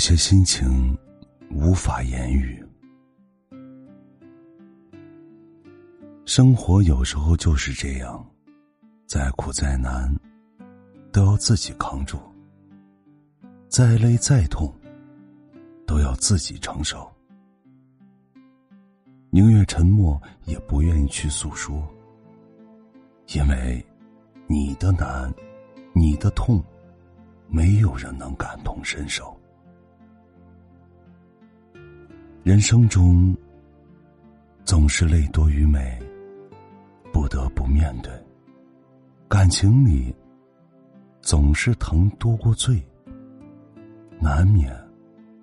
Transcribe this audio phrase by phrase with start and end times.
[0.00, 0.96] 些心情
[1.50, 2.64] 无法言语，
[6.24, 8.26] 生活有时候就是这样，
[9.06, 10.10] 再苦再难
[11.12, 12.18] 都要自己扛住，
[13.68, 14.74] 再累再痛
[15.86, 17.06] 都要自己承受，
[19.28, 21.86] 宁愿沉默也不愿意去诉说，
[23.34, 23.84] 因为
[24.46, 25.30] 你的难，
[25.92, 26.64] 你的痛，
[27.48, 29.38] 没有人能感同身受。
[32.42, 33.36] 人生中，
[34.64, 35.98] 总是泪多于美，
[37.12, 38.10] 不得不面对；
[39.28, 40.14] 感情里，
[41.20, 42.82] 总是疼多过醉，
[44.18, 44.74] 难免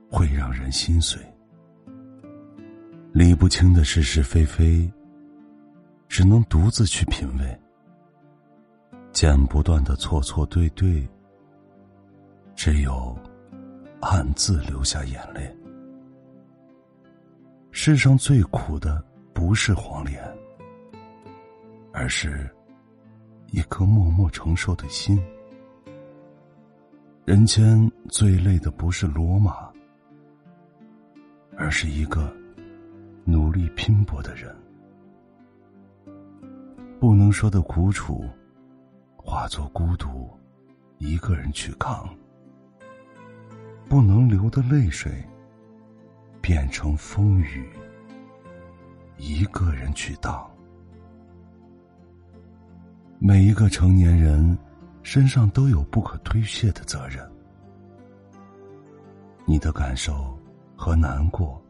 [0.09, 1.21] 会让人心碎。
[3.13, 4.91] 理不清的是是非非，
[6.09, 7.45] 只能独自去品味；
[9.11, 11.07] 剪不断的错错对对，
[12.55, 13.15] 只有
[14.01, 15.55] 暗自流下眼泪。
[17.90, 20.21] 世上最苦的不是黄连，
[21.94, 22.54] 而是
[23.52, 25.18] 一颗默默承受的心。
[27.24, 29.71] 人间最累的不是罗马，
[31.55, 32.29] 而是一个
[33.24, 34.54] 努力拼搏的人。
[36.99, 38.26] 不能说的苦楚，
[39.16, 40.29] 化作孤独，
[40.98, 42.05] 一个人去扛；
[43.88, 45.26] 不能流的泪水。
[46.48, 47.70] 变成风雨，
[49.17, 50.49] 一个人去挡。
[53.20, 54.57] 每一个成年人
[55.04, 57.29] 身上都有不可推卸的责任。
[59.43, 60.39] 你的感受
[60.73, 61.62] 和难过，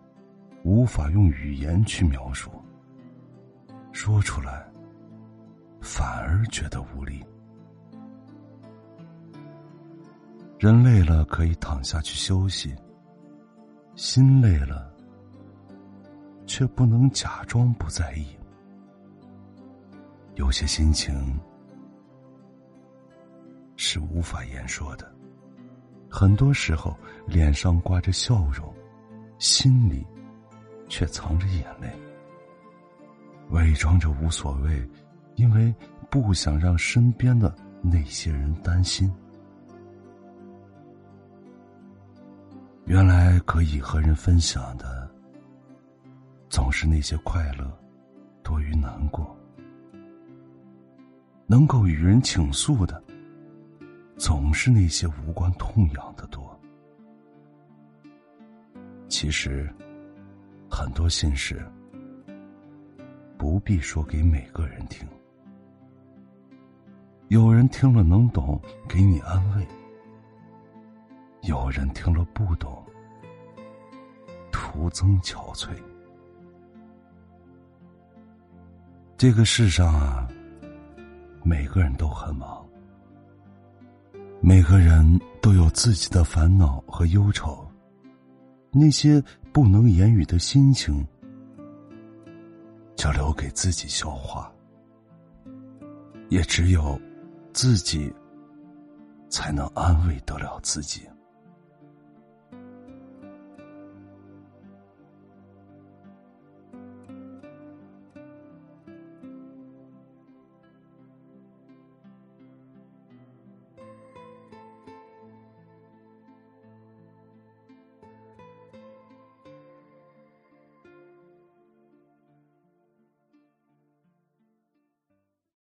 [0.62, 2.52] 无法用语言去描述，
[3.92, 4.64] 说出来
[5.82, 7.26] 反而觉得无力。
[10.60, 12.76] 人累了可以躺下去休息。
[13.98, 14.94] 心累了，
[16.46, 18.28] 却不能假装不在意。
[20.36, 21.36] 有些心情
[23.76, 25.12] 是无法言说的，
[26.12, 28.72] 很多时候脸上挂着笑容，
[29.40, 30.06] 心里
[30.88, 31.92] 却藏着眼泪，
[33.50, 34.88] 伪装着无所谓，
[35.38, 35.74] 因为
[36.12, 39.12] 不想让身边的那些人担心。
[42.88, 45.12] 原来可以和人分享的，
[46.48, 47.70] 总是那些快乐
[48.42, 49.26] 多于难过；
[51.46, 53.04] 能够与人倾诉的，
[54.16, 56.58] 总是那些无关痛痒的多。
[59.10, 59.70] 其实，
[60.72, 61.62] 很多心事
[63.38, 65.06] 不必说给每个人听，
[67.28, 69.68] 有人听了能懂，给你安慰。
[71.42, 72.84] 有人听了不懂，
[74.52, 75.70] 徒增憔悴。
[79.16, 80.28] 这个世上啊，
[81.44, 82.64] 每个人都很忙，
[84.42, 87.66] 每个人都有自己的烦恼和忧愁，
[88.72, 91.08] 那些不能言语的心情，
[92.96, 94.52] 就留给自己消化，
[96.30, 97.00] 也只有
[97.54, 98.14] 自己
[99.30, 101.02] 才能安慰得了自己。